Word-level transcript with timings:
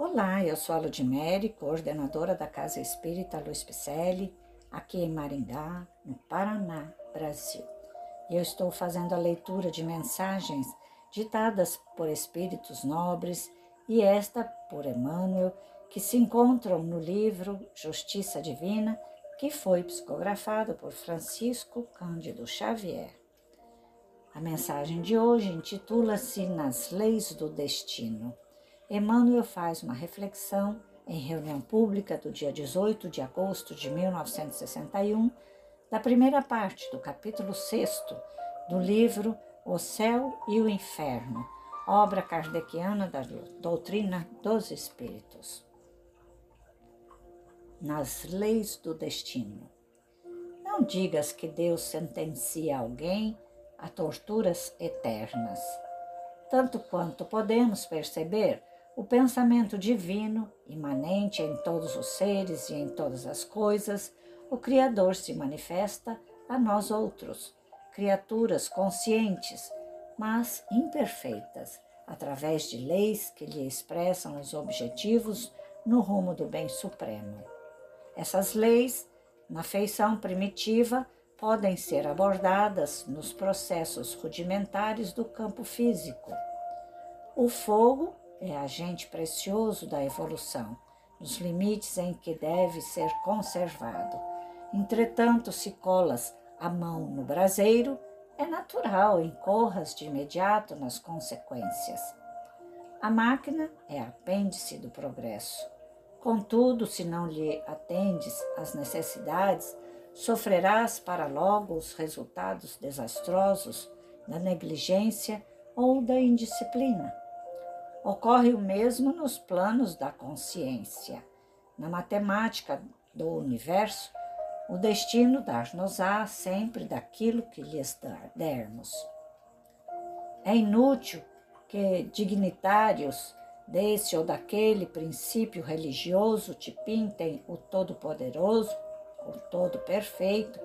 Olá, 0.00 0.44
eu 0.44 0.54
sou 0.54 0.76
a 0.76 0.78
Ludmere, 0.78 1.48
coordenadora 1.48 2.32
da 2.32 2.46
Casa 2.46 2.80
Espírita 2.80 3.42
Luiz 3.44 3.64
Picelli, 3.64 4.32
aqui 4.70 4.98
em 4.98 5.10
Maringá, 5.10 5.88
no 6.04 6.14
Paraná, 6.14 6.94
Brasil. 7.12 7.64
E 8.30 8.36
eu 8.36 8.40
estou 8.40 8.70
fazendo 8.70 9.12
a 9.12 9.18
leitura 9.18 9.72
de 9.72 9.82
mensagens 9.82 10.68
ditadas 11.12 11.80
por 11.96 12.08
espíritos 12.08 12.84
nobres 12.84 13.50
e 13.88 14.00
esta 14.00 14.44
por 14.70 14.86
Emmanuel, 14.86 15.52
que 15.90 15.98
se 15.98 16.16
encontram 16.16 16.78
no 16.78 17.00
livro 17.00 17.58
Justiça 17.74 18.40
Divina, 18.40 18.96
que 19.36 19.50
foi 19.50 19.82
psicografado 19.82 20.74
por 20.74 20.92
Francisco 20.92 21.88
Cândido 21.94 22.46
Xavier. 22.46 23.10
A 24.32 24.40
mensagem 24.40 25.02
de 25.02 25.18
hoje 25.18 25.48
intitula-se 25.48 26.46
Nas 26.46 26.92
Leis 26.92 27.34
do 27.34 27.48
Destino. 27.48 28.32
Emmanuel 28.90 29.44
faz 29.44 29.82
uma 29.82 29.92
reflexão 29.92 30.80
em 31.06 31.20
reunião 31.20 31.60
pública 31.60 32.16
do 32.16 32.30
dia 32.30 32.50
18 32.50 33.06
de 33.10 33.20
agosto 33.20 33.74
de 33.74 33.90
1961, 33.90 35.30
da 35.90 36.00
primeira 36.00 36.40
parte 36.40 36.90
do 36.90 36.98
capítulo 36.98 37.52
6 37.52 38.02
do 38.70 38.78
livro 38.78 39.36
O 39.62 39.76
Céu 39.78 40.38
e 40.48 40.58
o 40.58 40.66
Inferno, 40.66 41.46
obra 41.86 42.22
kardeciana 42.22 43.06
da 43.08 43.20
doutrina 43.60 44.26
dos 44.42 44.70
Espíritos. 44.70 45.66
Nas 47.78 48.24
leis 48.24 48.76
do 48.76 48.94
destino. 48.94 49.70
Não 50.64 50.82
digas 50.82 51.30
que 51.30 51.46
Deus 51.46 51.82
sentencia 51.82 52.78
alguém 52.78 53.38
a 53.76 53.86
torturas 53.90 54.74
eternas. 54.80 55.60
Tanto 56.50 56.78
quanto 56.78 57.26
podemos 57.26 57.84
perceber, 57.84 58.62
o 58.98 59.04
pensamento 59.04 59.78
divino, 59.78 60.52
imanente 60.66 61.40
em 61.40 61.56
todos 61.58 61.94
os 61.94 62.04
seres 62.16 62.68
e 62.68 62.74
em 62.74 62.88
todas 62.88 63.28
as 63.28 63.44
coisas, 63.44 64.12
o 64.50 64.56
Criador 64.56 65.14
se 65.14 65.32
manifesta 65.34 66.20
a 66.48 66.58
nós 66.58 66.90
outros, 66.90 67.54
criaturas 67.94 68.68
conscientes, 68.68 69.70
mas 70.18 70.64
imperfeitas, 70.72 71.80
através 72.08 72.68
de 72.70 72.78
leis 72.78 73.30
que 73.36 73.46
lhe 73.46 73.68
expressam 73.68 74.40
os 74.40 74.52
objetivos 74.52 75.52
no 75.86 76.00
rumo 76.00 76.34
do 76.34 76.46
bem 76.46 76.68
supremo. 76.68 77.44
Essas 78.16 78.52
leis, 78.52 79.08
na 79.48 79.62
feição 79.62 80.16
primitiva, 80.16 81.06
podem 81.36 81.76
ser 81.76 82.04
abordadas 82.04 83.06
nos 83.06 83.32
processos 83.32 84.14
rudimentares 84.14 85.12
do 85.12 85.24
campo 85.24 85.62
físico. 85.62 86.32
O 87.36 87.48
fogo 87.48 88.12
é 88.40 88.56
agente 88.56 89.06
precioso 89.08 89.86
da 89.88 90.04
evolução, 90.04 90.76
nos 91.20 91.38
limites 91.38 91.98
em 91.98 92.14
que 92.14 92.34
deve 92.34 92.80
ser 92.80 93.10
conservado. 93.24 94.16
Entretanto, 94.72 95.50
se 95.50 95.72
colas 95.72 96.36
a 96.58 96.68
mão 96.68 97.00
no 97.00 97.22
braseiro, 97.22 97.98
é 98.36 98.46
natural 98.46 99.20
incorras 99.20 99.94
de 99.94 100.04
imediato 100.04 100.76
nas 100.76 100.98
consequências. 100.98 102.00
A 103.00 103.10
máquina 103.10 103.70
é 103.88 104.00
apêndice 104.00 104.78
do 104.78 104.90
progresso. 104.90 105.68
Contudo, 106.20 106.86
se 106.86 107.04
não 107.04 107.26
lhe 107.26 107.62
atendes 107.66 108.36
às 108.56 108.74
necessidades, 108.74 109.76
sofrerás 110.12 110.98
para 110.98 111.26
logo 111.26 111.74
os 111.74 111.94
resultados 111.94 112.76
desastrosos 112.76 113.90
da 114.26 114.38
negligência 114.38 115.44
ou 115.76 116.02
da 116.02 116.18
indisciplina. 116.18 117.14
Ocorre 118.08 118.54
o 118.54 118.58
mesmo 118.58 119.12
nos 119.12 119.36
planos 119.36 119.94
da 119.94 120.10
consciência. 120.10 121.22
Na 121.78 121.90
matemática 121.90 122.80
do 123.12 123.28
universo, 123.28 124.10
o 124.66 124.78
destino 124.78 125.42
dar-nos-á 125.42 126.26
sempre 126.26 126.86
daquilo 126.86 127.42
que 127.50 127.60
lhes 127.60 128.00
dermos. 128.34 128.90
É 130.42 130.56
inútil 130.56 131.22
que 131.68 132.04
dignitários 132.04 133.36
desse 133.66 134.16
ou 134.16 134.24
daquele 134.24 134.86
princípio 134.86 135.62
religioso 135.62 136.54
te 136.54 136.72
pintem 136.86 137.44
o 137.46 137.58
Todo-Poderoso 137.58 138.74
o 139.26 139.32
todo 139.50 139.80
perfeito, 139.80 140.58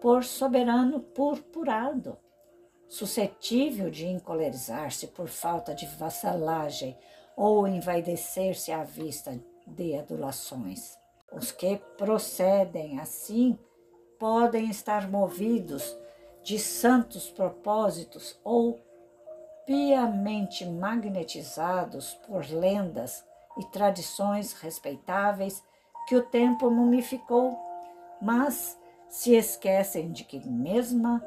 por 0.00 0.24
soberano 0.24 0.98
purpurado, 0.98 2.18
suscetível 2.88 3.90
de 3.90 4.06
encolerizar-se 4.06 5.08
por 5.08 5.28
falta 5.28 5.74
de 5.74 5.86
vassalagem 5.86 6.96
ou 7.36 7.66
envaidecer-se 7.66 8.72
à 8.72 8.82
vista 8.82 9.38
de 9.66 9.96
adulações. 9.96 10.96
Os 11.30 11.52
que 11.52 11.76
procedem 11.96 12.98
assim 12.98 13.58
podem 14.18 14.70
estar 14.70 15.08
movidos 15.08 15.96
de 16.42 16.58
santos 16.58 17.30
propósitos 17.30 18.38
ou 18.42 18.80
piamente 19.66 20.64
magnetizados 20.64 22.14
por 22.26 22.48
lendas 22.50 23.24
e 23.58 23.64
tradições 23.66 24.54
respeitáveis 24.54 25.62
que 26.08 26.16
o 26.16 26.22
tempo 26.22 26.70
mumificou 26.70 27.68
mas 28.20 28.78
se 29.08 29.34
esquecem 29.34 30.12
de 30.12 30.24
que, 30.24 30.40
mesmo 30.46 31.20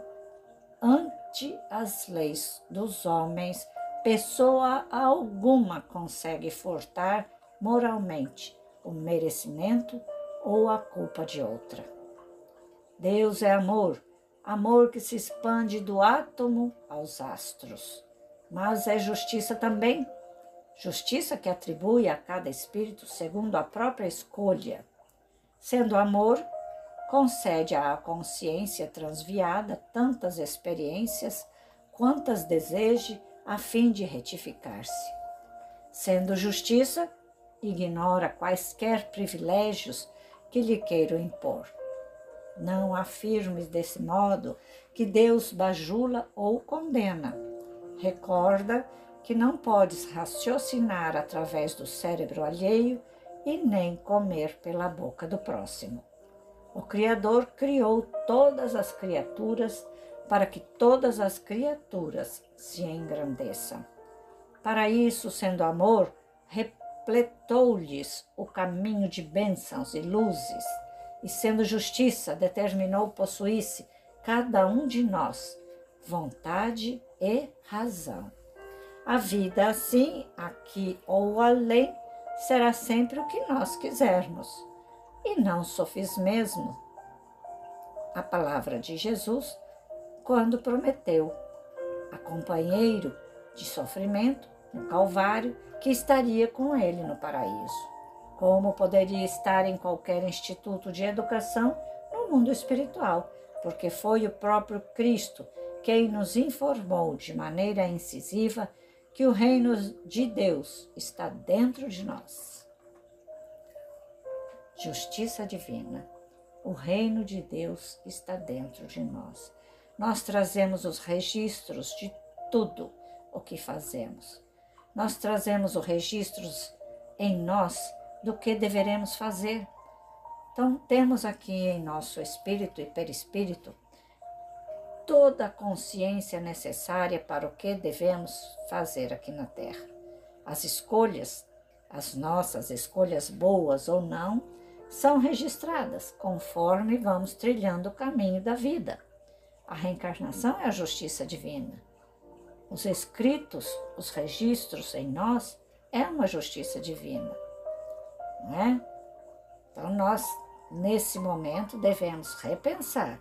ante 0.82 1.58
as 1.70 2.08
leis 2.08 2.62
dos 2.70 3.06
homens, 3.06 3.68
pessoa 4.04 4.86
alguma 4.92 5.82
consegue 5.82 6.50
furtar 6.50 7.30
moralmente 7.62 8.58
o 8.84 8.92
merecimento 8.92 10.02
ou 10.44 10.70
a 10.70 10.80
culpa 10.80 11.24
de 11.24 11.42
outra. 11.42 11.86
Deus 12.98 13.42
é 13.44 13.52
amor, 13.52 14.04
amor 14.44 14.90
que 14.90 15.00
se 15.00 15.16
expande 15.16 15.80
do 15.80 16.02
átomo 16.02 16.74
aos 16.90 17.22
astros. 17.22 18.04
Mas 18.50 18.88
é 18.88 18.98
justiça 18.98 19.56
também, 19.56 20.06
justiça 20.76 21.38
que 21.38 21.48
atribui 21.48 22.10
a 22.10 22.18
cada 22.18 22.50
espírito 22.50 23.06
segundo 23.06 23.56
a 23.56 23.64
própria 23.64 24.08
escolha. 24.08 24.84
Sendo 25.60 25.96
amor, 25.96 26.44
concede 27.12 27.76
à 27.76 27.98
consciência 27.98 28.88
transviada 28.88 29.76
tantas 29.92 30.40
experiências 30.40 31.46
quantas 31.92 32.46
deseje 32.46 33.22
a 33.46 33.58
fim 33.58 33.92
de 33.92 34.06
retificar-se. 34.06 35.12
Sendo 35.92 36.38
justiça, 36.38 37.12
ignora 37.62 38.30
quaisquer 38.30 39.12
privilégios 39.12 40.10
que 40.50 40.62
lhe 40.62 40.78
queiram 40.78 41.20
impor. 41.20 41.68
Não 42.56 42.96
afirmes 42.96 43.68
desse 43.68 44.02
modo 44.02 44.56
que 44.94 45.06
Deus 45.06 45.52
bajula 45.52 46.30
ou 46.34 46.62
condena. 46.62 47.36
Recorda 48.00 48.88
que 49.22 49.36
não 49.36 49.58
podes 49.58 50.10
raciocinar 50.14 51.18
através 51.18 51.76
do 51.76 51.86
cérebro 51.86 52.42
alheio 52.42 53.02
e 53.46 53.58
nem 53.58 53.98
comer 53.98 54.60
pela 54.62 54.88
boca 54.88 55.28
do 55.28 55.38
próximo. 55.38 56.10
O 56.74 56.82
Criador 56.82 57.48
criou 57.48 58.04
todas 58.26 58.76
as 58.76 58.92
criaturas 58.92 59.86
para 60.30 60.46
que 60.46 60.62
todas 60.62 61.20
as 61.20 61.38
criaturas 61.38 62.42
se 62.56 62.84
engrandeçam. 62.84 63.86
Para 64.64 64.90
isso, 64.90 65.30
sendo 65.30 65.64
amor, 65.64 66.14
repletou-lhes 66.48 68.26
o 68.38 68.46
caminho 68.46 69.10
de 69.10 69.22
bênçãos 69.22 69.94
e 69.94 70.00
luzes, 70.00 70.64
e 71.22 71.28
sendo 71.28 71.66
justiça, 71.66 72.36
determinou 72.36 73.10
possuísse 73.10 73.86
cada 74.24 74.66
um 74.66 74.88
de 74.88 75.04
nós 75.04 75.60
vontade 76.08 77.04
e 77.20 77.50
razão. 77.66 78.32
A 79.06 79.18
vida, 79.18 79.68
assim, 79.68 80.26
aqui 80.38 80.98
ou 81.06 81.42
além, 81.42 81.94
será 82.48 82.72
sempre 82.72 83.20
o 83.20 83.28
que 83.28 83.40
nós 83.48 83.76
quisermos 83.76 84.71
e 85.24 85.40
não 85.40 85.64
mesmo. 86.18 86.78
A 88.14 88.22
palavra 88.22 88.80
de 88.80 88.98
Jesus 88.98 89.58
quando 90.24 90.60
prometeu 90.60 91.34
a 92.12 92.18
companheiro 92.18 93.16
de 93.56 93.66
sofrimento 93.66 94.50
no 94.74 94.88
Calvário 94.88 95.56
que 95.80 95.90
estaria 95.90 96.48
com 96.48 96.76
ele 96.76 97.04
no 97.04 97.16
paraíso. 97.16 97.90
Como 98.38 98.74
poderia 98.74 99.24
estar 99.24 99.66
em 99.66 99.78
qualquer 99.78 100.24
instituto 100.24 100.92
de 100.92 101.04
educação 101.04 101.78
no 102.12 102.30
mundo 102.30 102.52
espiritual, 102.52 103.32
porque 103.62 103.90
foi 103.90 104.26
o 104.26 104.32
próprio 104.32 104.82
Cristo 104.96 105.46
quem 105.84 106.08
nos 106.08 106.36
informou 106.36 107.16
de 107.16 107.36
maneira 107.36 107.88
incisiva 107.88 108.70
que 109.14 109.26
o 109.26 109.32
reino 109.32 109.76
de 110.06 110.28
Deus 110.28 110.90
está 110.96 111.30
dentro 111.30 111.90
de 111.90 112.06
nós 112.06 112.61
justiça 114.84 115.46
divina. 115.46 116.10
O 116.64 116.72
reino 116.72 117.24
de 117.24 117.42
Deus 117.42 118.00
está 118.06 118.36
dentro 118.36 118.88
de 118.88 119.04
nós. 119.04 119.54
Nós 119.98 120.24
trazemos 120.24 120.86
os 120.86 121.00
registros 121.00 121.96
de 121.96 122.12
tudo 122.52 122.92
o 123.32 123.40
que 123.40 123.58
fazemos. 123.58 124.42
Nós 124.96 125.18
trazemos 125.18 125.76
os 125.76 125.86
registros 125.86 126.74
em 127.18 127.38
nós 127.38 127.80
do 128.24 128.38
que 128.38 128.56
deveremos 128.56 129.16
fazer. 129.16 129.68
Então, 130.54 130.78
temos 130.88 131.26
aqui 131.26 131.68
em 131.68 131.82
nosso 131.82 132.20
espírito 132.20 132.82
e 132.82 132.86
perispírito 132.86 133.76
toda 135.06 135.46
a 135.46 135.50
consciência 135.50 136.40
necessária 136.40 137.20
para 137.20 137.48
o 137.48 137.52
que 137.52 137.76
devemos 137.76 138.58
fazer 138.70 139.14
aqui 139.14 139.32
na 139.32 139.46
Terra. 139.46 139.86
As 140.46 140.64
escolhas, 140.64 141.46
as 141.90 142.16
nossas 142.16 142.70
escolhas 142.70 143.30
boas 143.30 143.88
ou 143.88 144.02
não, 144.02 144.42
são 144.92 145.20
registradas 145.20 146.14
conforme 146.20 146.98
vamos 146.98 147.34
trilhando 147.34 147.88
o 147.88 147.94
caminho 147.94 148.42
da 148.42 148.56
vida. 148.56 149.00
A 149.66 149.74
reencarnação 149.74 150.60
é 150.60 150.66
a 150.66 150.70
justiça 150.70 151.26
divina. 151.26 151.82
Os 152.70 152.86
escritos, 152.86 153.74
os 153.98 154.10
registros 154.10 154.94
em 154.94 155.08
nós 155.08 155.58
é 155.94 156.04
uma 156.04 156.28
justiça 156.28 156.78
divina, 156.80 157.34
não 158.44 158.62
é? 158.62 158.82
Então 159.72 159.94
nós 159.96 160.26
nesse 160.70 161.18
momento 161.18 161.78
devemos 161.78 162.34
repensar, 162.36 163.18